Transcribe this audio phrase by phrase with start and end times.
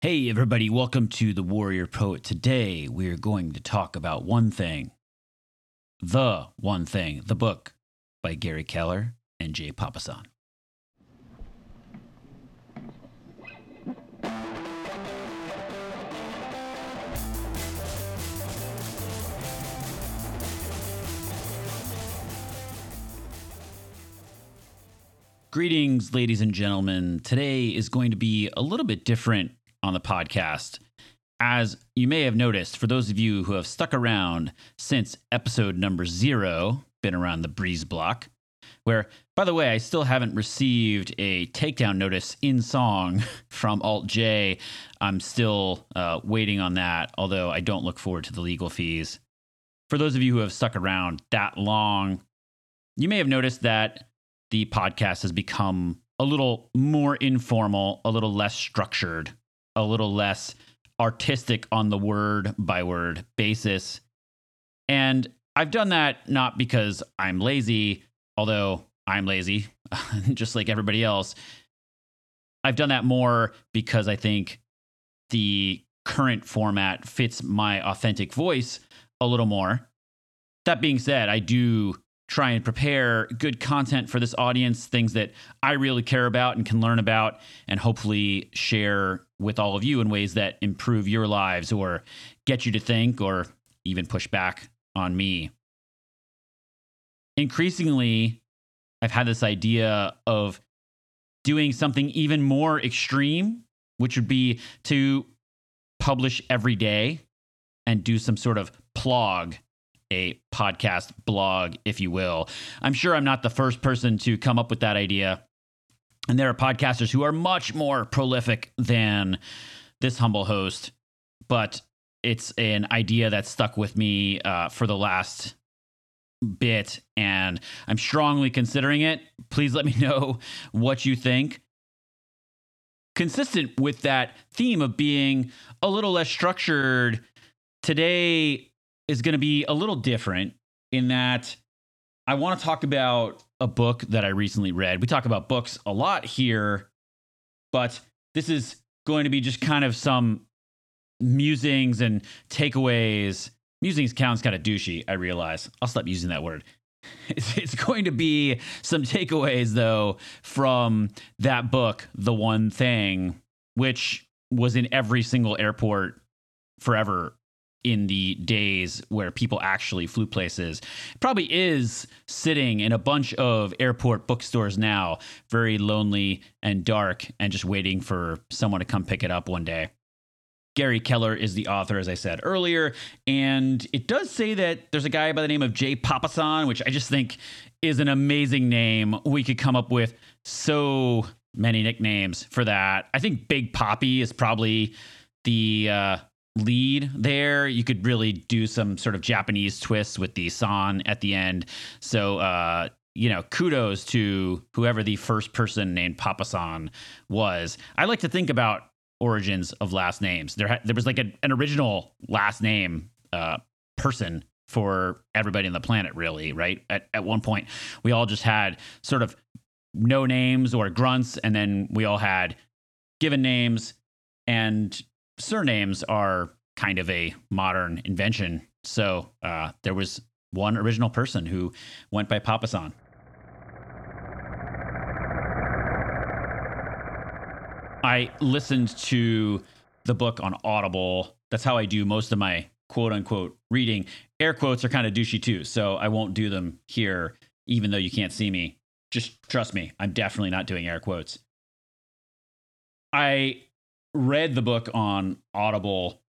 [0.00, 2.22] Hey, everybody, welcome to The Warrior Poet.
[2.22, 4.92] Today, we're going to talk about one thing
[6.00, 7.72] The One Thing, the book
[8.22, 10.26] by Gary Keller and Jay Papasan.
[25.50, 27.18] Greetings, ladies and gentlemen.
[27.24, 30.78] Today is going to be a little bit different on the podcast.
[31.40, 35.76] As you may have noticed, for those of you who have stuck around since episode
[35.76, 38.28] number zero, been around the breeze block,
[38.84, 44.06] where, by the way, I still haven't received a takedown notice in song from Alt
[44.06, 44.58] J.
[45.00, 49.20] I'm still uh, waiting on that, although I don't look forward to the legal fees.
[49.90, 52.20] For those of you who have stuck around that long,
[52.96, 54.08] you may have noticed that
[54.50, 59.32] the podcast has become a little more informal, a little less structured
[59.78, 60.54] a little less
[61.00, 64.00] artistic on the word by word basis.
[64.88, 68.04] And I've done that not because I'm lazy,
[68.36, 69.66] although I'm lazy,
[70.34, 71.34] just like everybody else.
[72.64, 74.60] I've done that more because I think
[75.30, 78.80] the current format fits my authentic voice
[79.20, 79.88] a little more.
[80.64, 81.94] That being said, I do
[82.28, 86.64] try and prepare good content for this audience, things that I really care about and
[86.64, 91.26] can learn about, and hopefully share with all of you in ways that improve your
[91.26, 92.04] lives or
[92.46, 93.46] get you to think or
[93.84, 95.50] even push back on me.
[97.36, 98.42] Increasingly,
[99.00, 100.60] I've had this idea of
[101.44, 103.64] doing something even more extreme,
[103.96, 105.24] which would be to
[105.98, 107.20] publish every day
[107.86, 109.56] and do some sort of plog
[110.12, 112.48] a podcast blog, if you will.
[112.80, 115.44] I'm sure I'm not the first person to come up with that idea.
[116.28, 119.38] And there are podcasters who are much more prolific than
[120.00, 120.92] this humble host,
[121.48, 121.80] but
[122.22, 125.54] it's an idea that stuck with me uh, for the last
[126.58, 129.20] bit, and I'm strongly considering it.
[129.50, 130.38] Please let me know
[130.72, 131.60] what you think.
[133.14, 135.50] Consistent with that theme of being
[135.82, 137.24] a little less structured,
[137.82, 138.67] today
[139.08, 140.54] is going to be a little different
[140.92, 141.56] in that
[142.26, 145.00] I want to talk about a book that I recently read.
[145.00, 146.90] We talk about books a lot here,
[147.72, 147.98] but
[148.34, 148.76] this is
[149.06, 150.42] going to be just kind of some
[151.20, 153.50] musings and takeaways.
[153.80, 155.70] Musings sounds kind of douchey, I realize.
[155.80, 156.64] I'll stop using that word.
[157.30, 161.08] It's going to be some takeaways, though, from
[161.38, 163.40] that book, The One Thing,
[163.74, 166.20] which was in every single airport
[166.80, 167.37] forever
[167.84, 170.80] in the days where people actually flew places.
[171.14, 175.18] It probably is sitting in a bunch of airport bookstores now,
[175.50, 179.64] very lonely and dark, and just waiting for someone to come pick it up one
[179.64, 179.90] day.
[180.78, 182.94] Gary Keller is the author, as I said earlier.
[183.26, 186.80] And it does say that there's a guy by the name of Jay Papasan, which
[186.86, 187.36] I just think
[187.82, 189.16] is an amazing name.
[189.24, 190.14] We could come up with
[190.44, 193.06] so many nicknames for that.
[193.12, 194.94] I think Big Poppy is probably
[195.42, 196.16] the uh,
[196.64, 197.68] lead there.
[197.68, 201.66] You could really do some sort of Japanese twists with the san at the end.
[202.00, 206.90] So, uh, you know, kudos to whoever the first person named Papa-san
[207.28, 207.78] was.
[207.96, 208.82] I like to think about
[209.20, 210.54] origins of last names.
[210.54, 213.58] There, ha- there was like a, an original last name uh,
[213.96, 216.84] person for everybody on the planet, really, right?
[216.90, 217.68] At, at one point,
[218.02, 219.34] we all just had sort of
[219.94, 222.56] no names or grunts, and then we all had
[223.18, 223.94] given names
[224.46, 225.02] and
[225.38, 228.66] surnames are kind of a modern invention.
[228.84, 230.20] So uh, there was
[230.52, 231.72] one original person who
[232.10, 232.92] went by Papasan.
[238.04, 239.62] I listened to
[240.04, 241.36] the book on Audible.
[241.50, 244.06] That's how I do most of my quote unquote reading.
[244.40, 247.98] Air quotes are kind of douchey too, so I won't do them here, even though
[247.98, 248.78] you can't see me.
[249.10, 251.38] Just trust me, I'm definitely not doing air quotes.
[253.12, 253.62] I
[254.14, 256.20] read the book on Audible,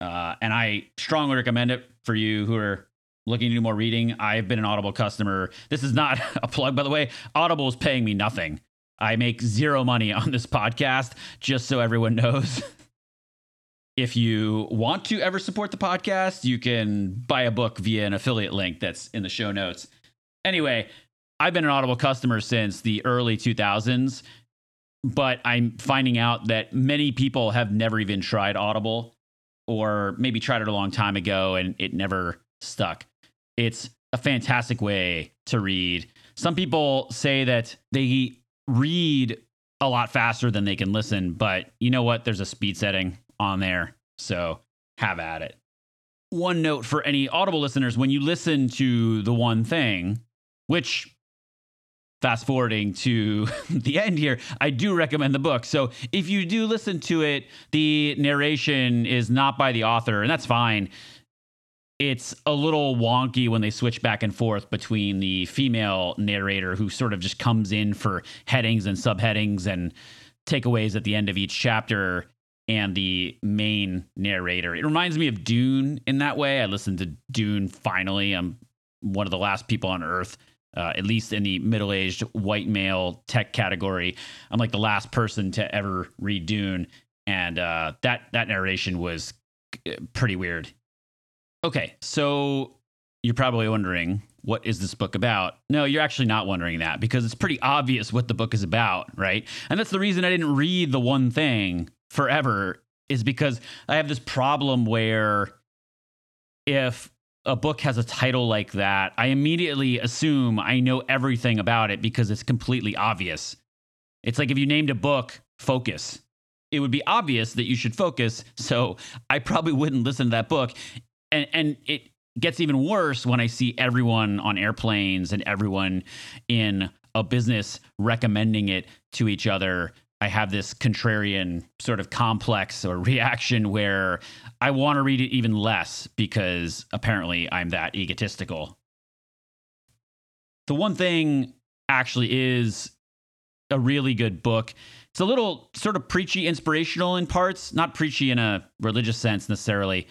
[0.00, 2.86] uh, and I strongly recommend it for you who are
[3.26, 4.14] looking to do more reading.
[4.18, 5.50] I've been an Audible customer.
[5.68, 7.10] This is not a plug, by the way.
[7.34, 8.60] Audible is paying me nothing.
[8.98, 12.62] I make zero money on this podcast, just so everyone knows.
[13.96, 18.14] if you want to ever support the podcast, you can buy a book via an
[18.14, 19.88] affiliate link that's in the show notes.
[20.44, 20.88] Anyway,
[21.40, 24.22] I've been an Audible customer since the early 2000s
[25.14, 29.14] but I'm finding out that many people have never even tried Audible
[29.66, 33.06] or maybe tried it a long time ago and it never stuck.
[33.56, 36.10] It's a fantastic way to read.
[36.36, 38.38] Some people say that they
[38.68, 39.40] read
[39.80, 41.32] a lot faster than they can listen.
[41.32, 42.24] But you know what?
[42.24, 43.94] There's a speed setting on there.
[44.18, 44.60] So
[44.98, 45.56] have at it.
[46.30, 50.20] One note for any Audible listeners when you listen to the one thing,
[50.66, 51.15] which
[52.22, 55.64] fast forwarding to the end here, I do recommend the book.
[55.64, 60.30] So if you do listen to it, the narration is not by the author, and
[60.30, 60.88] that's fine.
[61.98, 66.90] It's a little wonky when they switch back and forth between the female narrator who
[66.90, 69.94] sort of just comes in for headings and subheadings and
[70.46, 72.26] takeaways at the end of each chapter
[72.68, 74.74] and the main narrator.
[74.74, 76.60] It reminds me of Dune in that way.
[76.60, 78.32] I listened to Dune finally.
[78.32, 78.58] I'm
[79.00, 80.36] one of the last people on earth,
[80.76, 84.16] uh, at least in the middle aged white male tech category.
[84.50, 86.86] I'm like the last person to ever read Dune.
[87.26, 89.34] And uh, that, that narration was
[89.86, 90.68] uh, pretty weird.
[91.64, 92.76] Okay, so
[93.22, 95.54] you're probably wondering, what is this book about?
[95.68, 99.18] No, you're actually not wondering that because it's pretty obvious what the book is about,
[99.18, 99.46] right?
[99.68, 104.08] And that's the reason I didn't read the one thing forever is because I have
[104.08, 105.48] this problem where
[106.66, 107.10] if
[107.46, 112.02] a book has a title like that, I immediately assume I know everything about it
[112.02, 113.56] because it's completely obvious.
[114.22, 116.20] It's like if you named a book Focus,
[116.70, 118.44] it would be obvious that you should focus.
[118.56, 118.98] So
[119.30, 120.72] I probably wouldn't listen to that book.
[121.32, 126.02] And, and it gets even worse when I see everyone on airplanes and everyone
[126.48, 132.84] in a business recommending it to each other I have this contrarian sort of complex
[132.84, 134.20] or reaction where
[134.60, 138.78] I want to read it even less because apparently I'm that egotistical.
[140.66, 141.54] The one thing
[141.88, 142.90] actually is
[143.70, 144.74] a really good book.
[145.10, 149.48] It's a little sort of preachy, inspirational in parts, not preachy in a religious sense
[149.48, 150.08] necessarily.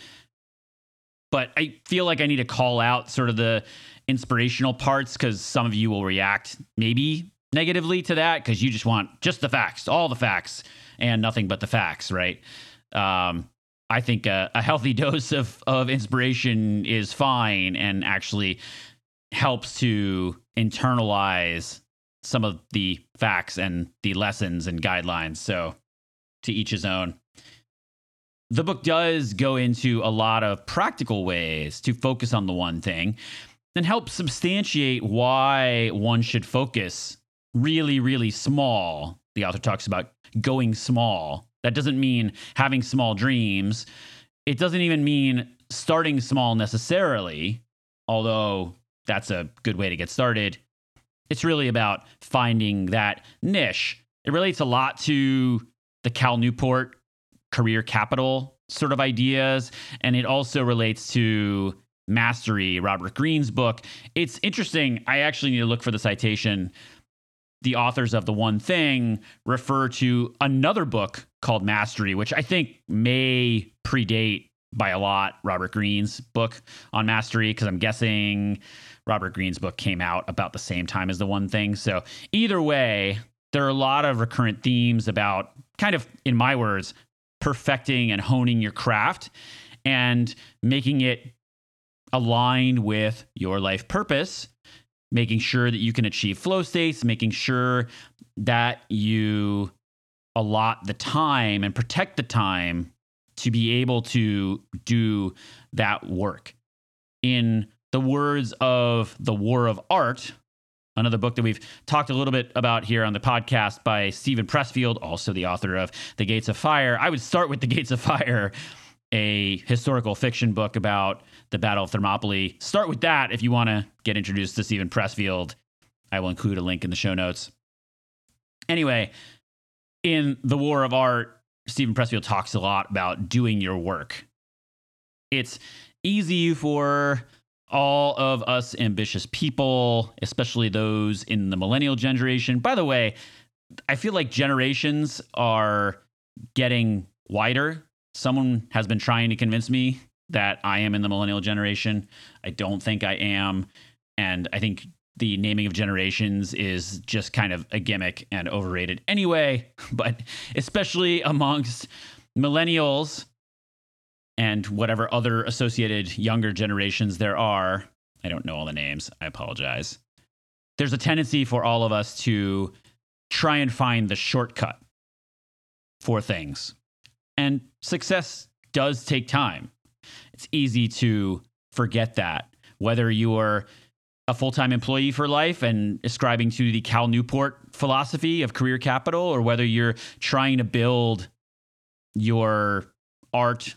[1.31, 3.63] But I feel like I need to call out sort of the
[4.07, 8.85] inspirational parts because some of you will react maybe negatively to that because you just
[8.85, 10.63] want just the facts, all the facts,
[10.99, 12.41] and nothing but the facts, right?
[12.91, 13.49] Um,
[13.89, 18.59] I think a, a healthy dose of of inspiration is fine and actually
[19.31, 21.81] helps to internalize
[22.23, 25.37] some of the facts and the lessons and guidelines.
[25.37, 25.75] So,
[26.43, 27.15] to each his own.
[28.51, 32.79] The book does go into a lot of practical ways to focus on the one
[32.79, 33.17] thing
[33.75, 37.17] and help substantiate why one should focus
[37.55, 39.19] really, really small.
[39.33, 41.47] The author talks about going small.
[41.63, 43.87] That doesn't mean having small dreams.
[44.45, 47.63] It doesn't even mean starting small necessarily,
[48.07, 48.75] although
[49.07, 50.57] that's a good way to get started.
[51.29, 54.03] It's really about finding that niche.
[54.25, 55.65] It relates a lot to
[56.03, 56.97] the Cal Newport
[57.51, 59.71] career capital sort of ideas.
[60.01, 61.75] And it also relates to
[62.07, 63.81] Mastery, Robert Greene's book.
[64.13, 65.03] It's interesting.
[65.07, 66.71] I actually need to look for the citation
[67.61, 72.81] the authors of the one thing refer to another book called Mastery, which I think
[72.87, 76.61] may predate by a lot Robert Greene's book
[76.91, 78.59] on mastery because I'm guessing
[79.07, 81.75] Robert Greene's book came out about the same time as the one thing.
[81.75, 83.19] So either way,
[83.53, 86.93] there are a lot of recurrent themes about kind of in my words
[87.39, 89.29] perfecting and honing your craft
[89.85, 91.33] and making it
[92.11, 94.47] aligned with your life purpose
[95.11, 97.87] making sure that you can achieve flow states, making sure
[98.37, 99.71] that you
[100.35, 102.91] allot the time and protect the time
[103.37, 105.33] to be able to do
[105.73, 106.55] that work.
[107.21, 110.33] In the words of The War of Art,
[110.97, 114.45] another book that we've talked a little bit about here on the podcast by Steven
[114.45, 116.97] Pressfield, also the author of The Gates of Fire.
[116.99, 118.51] I would start with The Gates of Fire,
[119.15, 122.57] a historical fiction book about the Battle of Thermopylae.
[122.59, 125.55] Start with that if you want to get introduced to Steven Pressfield.
[126.11, 127.49] I will include a link in the show notes.
[128.67, 129.11] Anyway,
[130.03, 134.27] in The War of Art, Steven Pressfield talks a lot about doing your work.
[135.31, 135.59] It's
[136.03, 137.23] easy for
[137.69, 142.59] all of us ambitious people, especially those in the millennial generation.
[142.59, 143.15] By the way,
[143.87, 146.01] I feel like generations are
[146.53, 147.85] getting wider.
[148.15, 152.07] Someone has been trying to convince me that I am in the millennial generation.
[152.45, 153.67] I don't think I am.
[154.17, 159.01] And I think the naming of generations is just kind of a gimmick and overrated
[159.07, 160.21] anyway, but
[160.55, 161.89] especially amongst
[162.37, 163.25] millennials
[164.37, 167.83] and whatever other associated younger generations there are.
[168.23, 169.09] I don't know all the names.
[169.19, 169.99] I apologize.
[170.77, 172.73] There's a tendency for all of us to
[173.29, 174.79] try and find the shortcut
[175.99, 176.75] for things.
[177.37, 179.71] And success does take time
[180.33, 182.49] it's easy to forget that.
[182.77, 183.65] Whether you're
[184.27, 188.77] a full time employee for life and ascribing to the Cal Newport philosophy of career
[188.77, 191.29] capital, or whether you're trying to build
[192.15, 192.93] your
[193.33, 193.75] art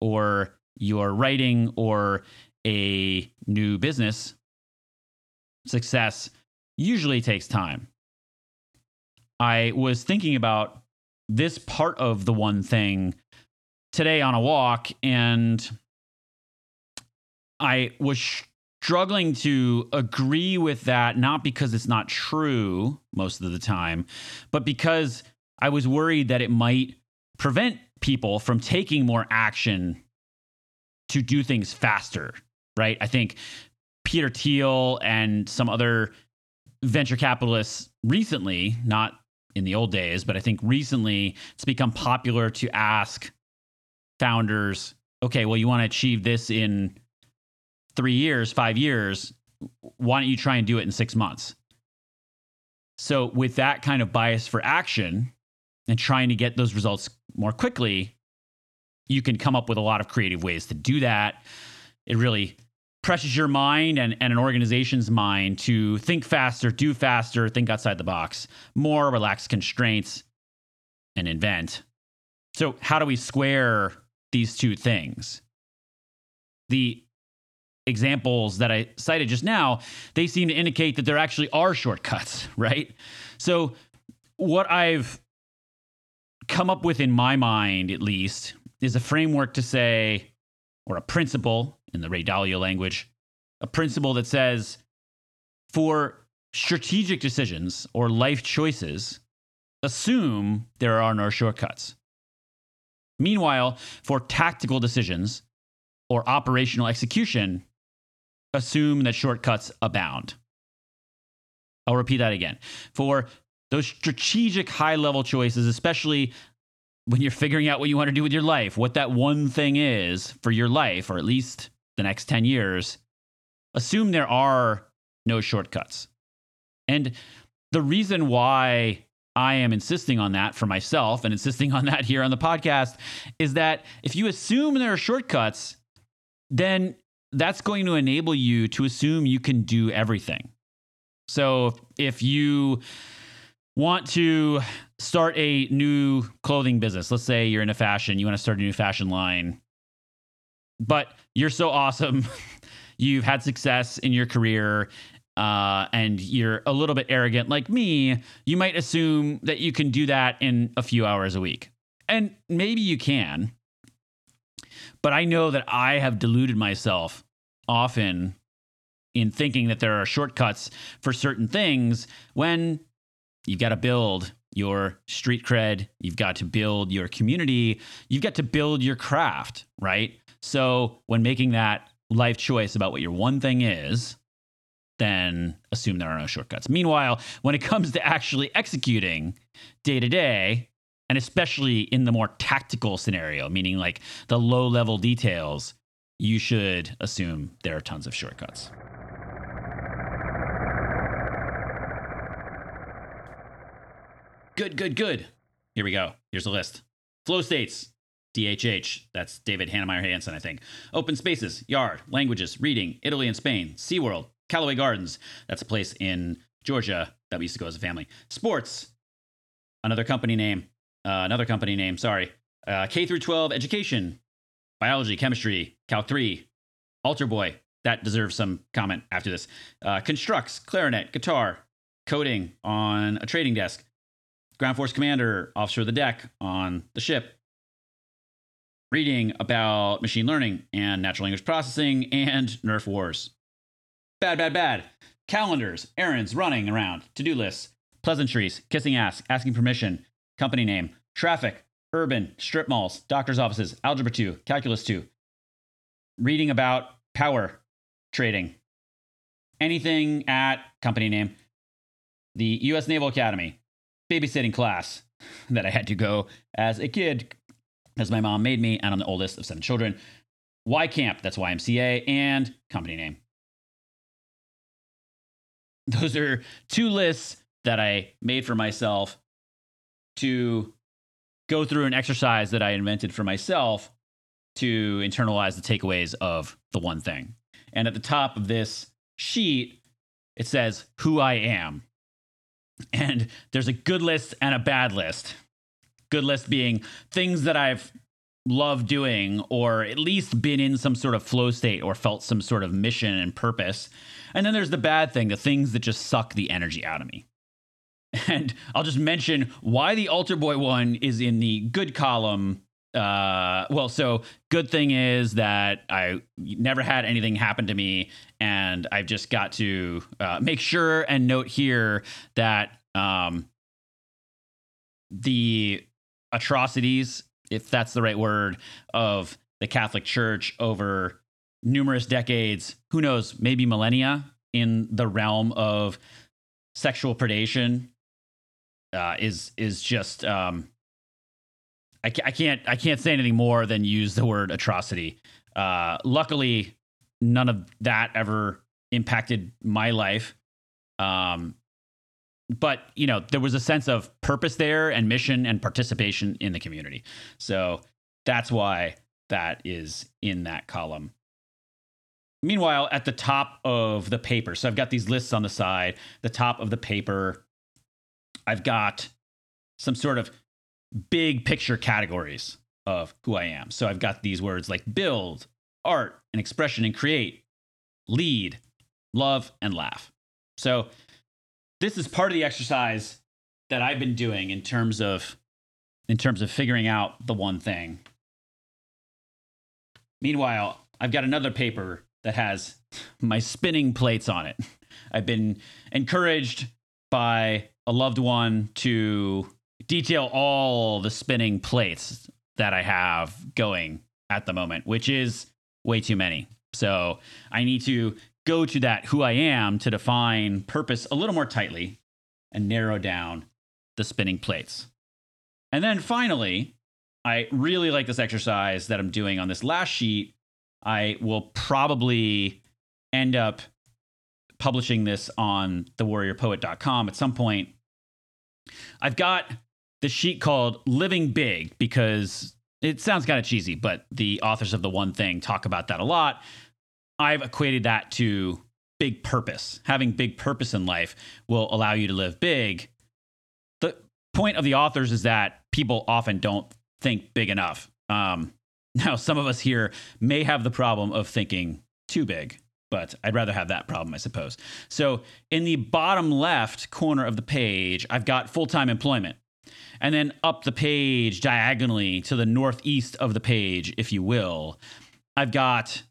[0.00, 2.24] or your writing or
[2.66, 4.34] a new business,
[5.66, 6.30] success
[6.76, 7.88] usually takes time.
[9.38, 10.82] I was thinking about
[11.28, 13.14] this part of the one thing
[13.92, 15.78] today on a walk, and
[17.60, 18.20] I was
[18.82, 24.04] struggling to agree with that, not because it's not true most of the time,
[24.50, 25.22] but because
[25.58, 26.96] I was worried that it might
[27.38, 30.02] prevent people from taking more action
[31.08, 32.34] to do things faster,
[32.76, 32.98] right?
[33.00, 33.36] I think
[34.04, 36.12] Peter Thiel and some other
[36.82, 39.18] venture capitalists recently, not
[39.54, 43.30] in the old days, but I think recently it's become popular to ask
[44.18, 46.96] founders, okay, well, you want to achieve this in
[47.96, 49.32] three years, five years.
[49.96, 51.54] Why don't you try and do it in six months?
[52.98, 55.32] So, with that kind of bias for action
[55.88, 58.16] and trying to get those results more quickly,
[59.08, 61.42] you can come up with a lot of creative ways to do that.
[62.06, 62.56] It really
[63.04, 67.98] presses your mind and, and an organization's mind to think faster, do faster, think outside
[67.98, 70.24] the box, more relax constraints,
[71.14, 71.82] and invent.
[72.54, 73.92] So, how do we square
[74.32, 75.42] these two things?
[76.70, 77.04] The
[77.86, 79.80] examples that I cited just now,
[80.14, 82.90] they seem to indicate that there actually are shortcuts, right?
[83.36, 83.74] So,
[84.36, 85.20] what I've
[86.48, 90.32] come up with in my mind, at least, is a framework to say,
[90.86, 93.08] or a principle in the Ray Dalio language,
[93.60, 94.78] a principle that says
[95.72, 99.20] for strategic decisions or life choices,
[99.82, 101.96] assume there are no shortcuts.
[103.18, 105.42] Meanwhile, for tactical decisions
[106.10, 107.64] or operational execution,
[108.52, 110.34] assume that shortcuts abound.
[111.86, 112.58] I'll repeat that again.
[112.94, 113.26] For
[113.70, 116.32] those strategic high level choices, especially
[117.06, 119.48] when you're figuring out what you want to do with your life, what that one
[119.48, 122.98] thing is for your life, or at least the next 10 years,
[123.74, 124.86] assume there are
[125.26, 126.08] no shortcuts.
[126.88, 127.12] And
[127.72, 129.04] the reason why
[129.36, 132.96] I am insisting on that for myself and insisting on that here on the podcast
[133.38, 135.76] is that if you assume there are shortcuts,
[136.50, 136.94] then
[137.32, 140.50] that's going to enable you to assume you can do everything.
[141.28, 142.80] So if you
[143.76, 144.60] want to
[145.00, 148.58] start a new clothing business, let's say you're in a fashion, you want to start
[148.58, 149.60] a new fashion line,
[150.80, 152.26] but you're so awesome,
[152.98, 154.88] you've had success in your career,
[155.36, 159.90] uh, and you're a little bit arrogant like me, you might assume that you can
[159.90, 161.70] do that in a few hours a week.
[162.08, 163.52] And maybe you can.
[165.02, 167.24] But I know that I have deluded myself
[167.66, 168.36] often
[169.14, 172.80] in thinking that there are shortcuts for certain things when
[173.46, 178.36] you've got to build your street cred, you've got to build your community, you've got
[178.36, 180.12] to build your craft, right?
[180.44, 184.16] So when making that life choice about what your one thing is,
[184.98, 186.68] then assume there are no shortcuts.
[186.68, 189.38] Meanwhile, when it comes to actually executing
[189.84, 190.68] day to day,
[191.08, 195.72] and especially in the more tactical scenario, meaning like the low level details,
[196.18, 198.70] you should assume there are tons of shortcuts.
[204.56, 205.26] Good, good, good.
[205.74, 206.12] Here we go.
[206.30, 206.82] Here's the list.
[207.24, 207.93] Flow states,
[208.34, 209.06] DHH.
[209.14, 210.60] That's David Heinemeier Hansson, I think.
[210.92, 215.18] Open spaces, yard, languages, reading, Italy and Spain, SeaWorld, Callaway Gardens.
[215.48, 218.08] That's a place in Georgia that we used to go as a family.
[218.28, 218.88] Sports,
[219.82, 220.64] another company name,
[221.04, 222.32] uh, another company name, sorry.
[222.66, 224.20] Uh, K through 12 education,
[224.80, 226.48] biology, chemistry, Calc 3,
[227.04, 227.56] Altar Boy.
[227.84, 229.46] That deserves some comment after this.
[229.84, 231.58] Uh, constructs, clarinet, guitar,
[232.06, 233.84] coding on a trading desk,
[234.58, 237.34] ground force commander, officer of the deck on the ship,
[238.94, 243.30] reading about machine learning and natural language processing and Nerf wars.
[244.20, 244.84] Bad, bad, bad.
[245.26, 247.70] Calendars, errands, running around, to do lists,
[248.04, 250.06] pleasantries, kissing ass, asking permission,
[250.38, 255.04] company name, traffic, urban, strip malls, doctor's offices, algebra 2, calculus 2,
[256.20, 256.84] reading about
[257.14, 257.58] power
[258.12, 258.54] trading,
[259.60, 261.34] anything at company name,
[262.36, 262.86] the U.S.
[262.86, 263.58] Naval Academy,
[264.08, 265.02] babysitting class
[265.50, 267.34] that I had to go as a kid
[267.98, 269.98] as my mom made me, and I'm the oldest of seven children.
[270.66, 273.16] Y Camp, that's YMCA, and company name.
[275.86, 279.18] Those are two lists that I made for myself
[280.16, 280.72] to
[281.48, 283.90] go through an exercise that I invented for myself
[284.56, 287.34] to internalize the takeaways of the one thing.
[287.72, 288.86] And at the top of this
[289.16, 289.80] sheet,
[290.36, 291.82] it says who I am.
[292.92, 295.34] And there's a good list and a bad list.
[296.14, 296.80] Good list being
[297.10, 297.90] things that I've
[298.46, 302.40] loved doing or at least been in some sort of flow state or felt some
[302.40, 303.88] sort of mission and purpose.
[304.32, 307.08] And then there's the bad thing, the things that just suck the energy out of
[307.08, 307.26] me.
[308.28, 312.62] And I'll just mention why the altar boy one is in the good column.
[312.94, 318.86] Uh, well, so good thing is that I never had anything happen to me, and
[318.92, 322.04] I've just got to uh, make sure and note here
[322.36, 323.48] that um,
[325.10, 325.84] the
[326.34, 328.58] atrocities, if that's the right word,
[328.92, 331.20] of the Catholic Church over
[331.62, 335.98] numerous decades, who knows, maybe millennia in the realm of
[336.74, 337.88] sexual predation
[338.92, 340.68] uh, is is just um,
[342.02, 345.18] I, I can't I can't say anything more than use the word atrocity.
[345.56, 346.76] Uh, luckily,
[347.20, 348.60] none of that ever
[348.92, 350.36] impacted my life.
[350.98, 351.54] Um,
[352.48, 356.52] but you know, there was a sense of purpose there and mission and participation in
[356.52, 357.04] the community.
[357.38, 357.80] So
[358.26, 358.96] that's why
[359.28, 361.12] that is in that column.
[362.42, 365.96] Meanwhile, at the top of the paper, so I've got these lists on the side.
[366.20, 367.44] The top of the paper
[368.46, 369.08] I've got
[369.78, 370.30] some sort of
[371.10, 373.70] big picture categories of who I am.
[373.70, 375.46] So I've got these words like build,
[375.84, 377.44] art, and expression and create,
[378.08, 378.58] lead,
[379.12, 380.12] love, and laugh.
[380.56, 380.86] So
[381.84, 383.18] this is part of the exercise
[383.68, 385.36] that I've been doing in terms of
[386.08, 387.98] in terms of figuring out the one thing.
[390.22, 392.76] Meanwhile, I've got another paper that has
[393.20, 394.56] my spinning plates on it.
[395.12, 395.58] I've been
[395.92, 396.68] encouraged
[397.10, 399.46] by a loved one to
[399.86, 404.00] detail all the spinning plates that I have going
[404.30, 405.46] at the moment, which is
[405.84, 406.48] way too many.
[406.72, 407.18] So
[407.52, 411.46] I need to go to that who I am to define purpose a little more
[411.46, 412.00] tightly
[412.52, 413.46] and narrow down
[413.96, 414.86] the spinning plates.
[415.72, 416.76] And then finally,
[417.24, 420.34] I really like this exercise that I'm doing on this last sheet.
[420.84, 422.62] I will probably
[423.12, 423.62] end up
[424.58, 427.68] publishing this on thewarriorpoet.com at some point
[429.00, 429.50] I've got
[430.00, 434.82] the sheet called Living Big because it sounds kind of cheesy, but the authors of
[434.82, 436.42] The One Thing talk about that a lot.
[437.18, 438.60] I've equated that to
[438.98, 439.80] big purpose.
[439.84, 441.16] Having big purpose in life
[441.48, 442.88] will allow you to live big.
[443.80, 443.96] The
[444.32, 446.66] point of the authors is that people often don't
[447.00, 447.90] think big enough.
[448.08, 448.52] Um,
[448.94, 452.60] now, some of us here may have the problem of thinking too big
[452.94, 454.56] but I'd rather have that problem, I suppose.
[454.88, 459.36] So in the bottom left corner of the page, I've got full time employment.
[460.00, 464.78] And then up the page diagonally to the northeast of the page, if you will,
[465.36, 466.04] I've got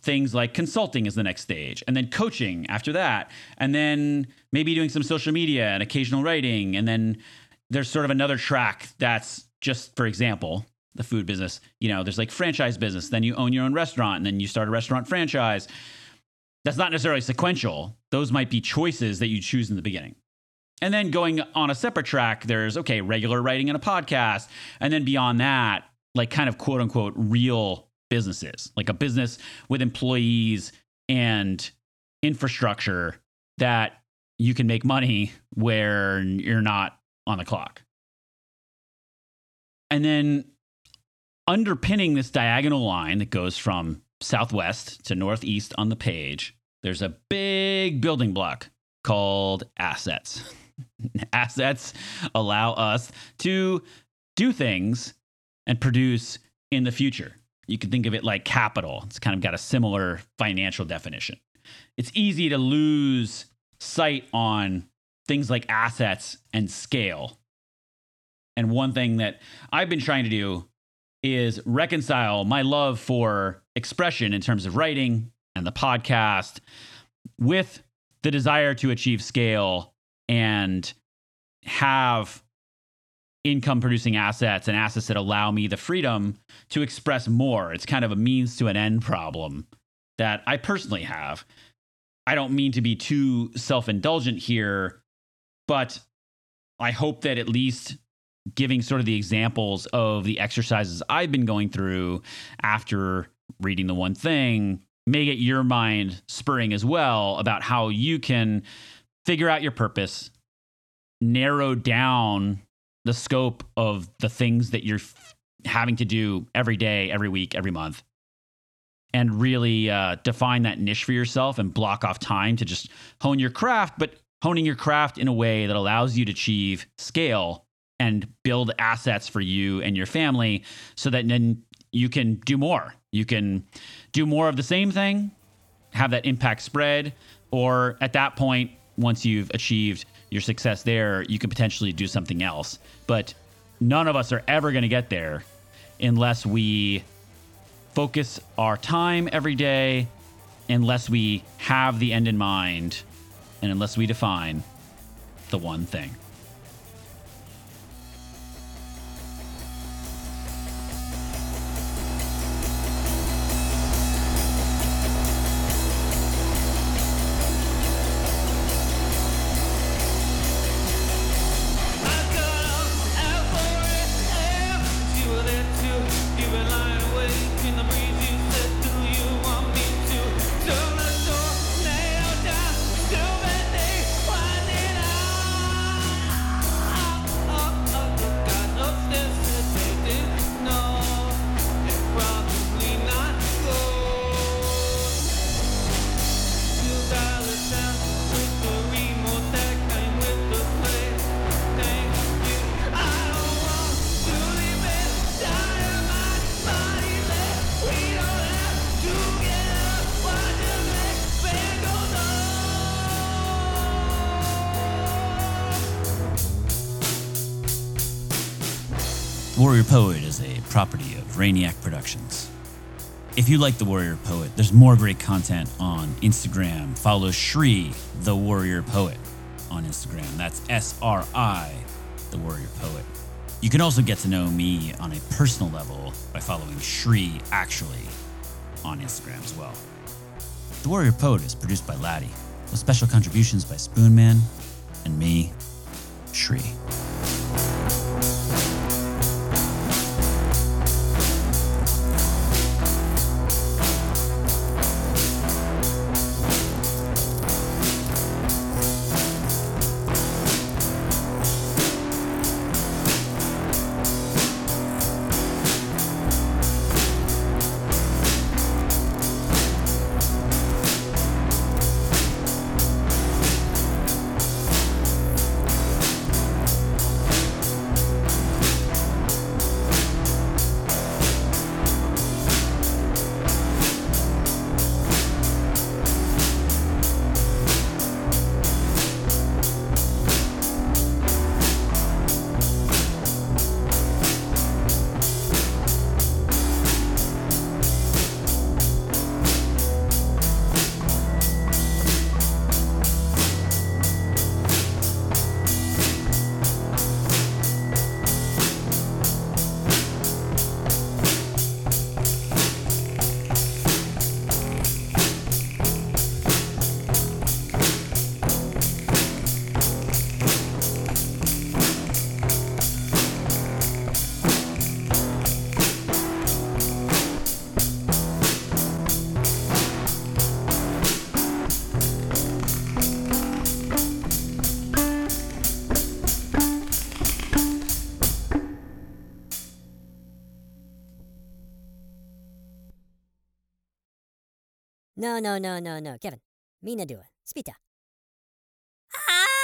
[0.00, 4.74] things like consulting is the next stage, and then coaching after that, and then maybe
[4.74, 6.76] doing some social media and occasional writing.
[6.76, 7.18] And then
[7.70, 11.60] there's sort of another track that's just, for example, the food business.
[11.80, 14.46] You know, there's like franchise business, then you own your own restaurant, and then you
[14.46, 15.68] start a restaurant franchise
[16.64, 17.96] that's not necessarily sequential.
[18.10, 20.16] Those might be choices that you choose in the beginning.
[20.82, 24.48] And then going on a separate track, there's okay, regular writing in a podcast.
[24.80, 25.84] And then beyond that,
[26.16, 29.38] like kind of quote unquote real businesses, like a business
[29.68, 30.72] with employees
[31.08, 31.70] and
[32.22, 33.16] infrastructure
[33.58, 34.02] that
[34.38, 37.82] you can make money where you're not on the clock.
[39.90, 40.44] And then
[41.46, 47.16] underpinning this diagonal line that goes from southwest to northeast on the page there's a
[47.28, 48.70] big building block
[49.02, 50.54] called assets.
[51.32, 51.92] assets
[52.32, 53.82] allow us to
[54.36, 55.14] do things
[55.66, 56.38] and produce
[56.70, 57.34] in the future.
[57.66, 59.02] You can think of it like capital.
[59.06, 61.38] It's kind of got a similar financial definition.
[61.96, 63.46] It's easy to lose
[63.80, 64.88] sight on
[65.26, 67.38] things like assets and scale.
[68.56, 69.40] And one thing that
[69.72, 70.68] I've been trying to do
[71.22, 76.60] is reconcile my love for expression in terms of writing and the podcast
[77.38, 77.82] with
[78.22, 79.92] the desire to achieve scale
[80.28, 80.92] and
[81.64, 82.42] have
[83.50, 86.36] income producing assets and assets that allow me the freedom
[86.70, 87.72] to express more.
[87.72, 89.66] It's kind of a means to an end problem
[90.18, 91.44] that I personally have.
[92.26, 95.00] I don't mean to be too self indulgent here,
[95.68, 96.00] but
[96.78, 97.96] I hope that at least
[98.54, 102.22] giving sort of the examples of the exercises I've been going through
[102.62, 103.28] after
[103.60, 108.62] reading the one thing may get your mind spurring as well about how you can
[109.24, 110.30] figure out your purpose,
[111.20, 112.60] narrow down
[113.06, 115.00] the scope of the things that you're
[115.64, 118.02] having to do every day, every week, every month,
[119.14, 122.90] and really uh, define that niche for yourself and block off time to just
[123.20, 126.86] hone your craft, but honing your craft in a way that allows you to achieve
[126.98, 127.64] scale
[127.98, 130.62] and build assets for you and your family
[130.94, 132.94] so that then you can do more.
[133.12, 133.64] You can
[134.12, 135.30] do more of the same thing,
[135.92, 137.14] have that impact spread,
[137.50, 142.42] or at that point, once you've achieved your success there, you can potentially do something
[142.42, 142.78] else.
[143.06, 143.34] But
[143.80, 145.44] none of us are ever going to get there
[146.00, 147.04] unless we
[147.94, 150.08] focus our time every day,
[150.68, 153.02] unless we have the end in mind,
[153.62, 154.62] and unless we define
[155.50, 156.14] the one thing.
[219.58, 222.50] Warrior Poet is a property of Rainiac Productions.
[223.38, 226.96] If you like The Warrior Poet, there's more great content on Instagram.
[226.98, 227.90] Follow Sri,
[228.20, 229.16] The Warrior Poet,
[229.70, 230.30] on Instagram.
[230.36, 231.72] That's S R I,
[232.32, 233.02] The Warrior Poet.
[233.62, 238.04] You can also get to know me on a personal level by following Sri Actually
[238.84, 239.72] on Instagram as well.
[240.82, 242.28] The Warrior Poet is produced by Laddie,
[242.70, 244.38] with special contributions by Spoonman
[245.06, 245.50] and me,
[246.34, 246.60] Sri.
[345.26, 346.18] No, no, no, no, no.
[346.20, 346.40] Kevin,
[346.82, 347.28] mina dua.
[347.44, 347.72] Spita.
[349.12, 349.55] Ah!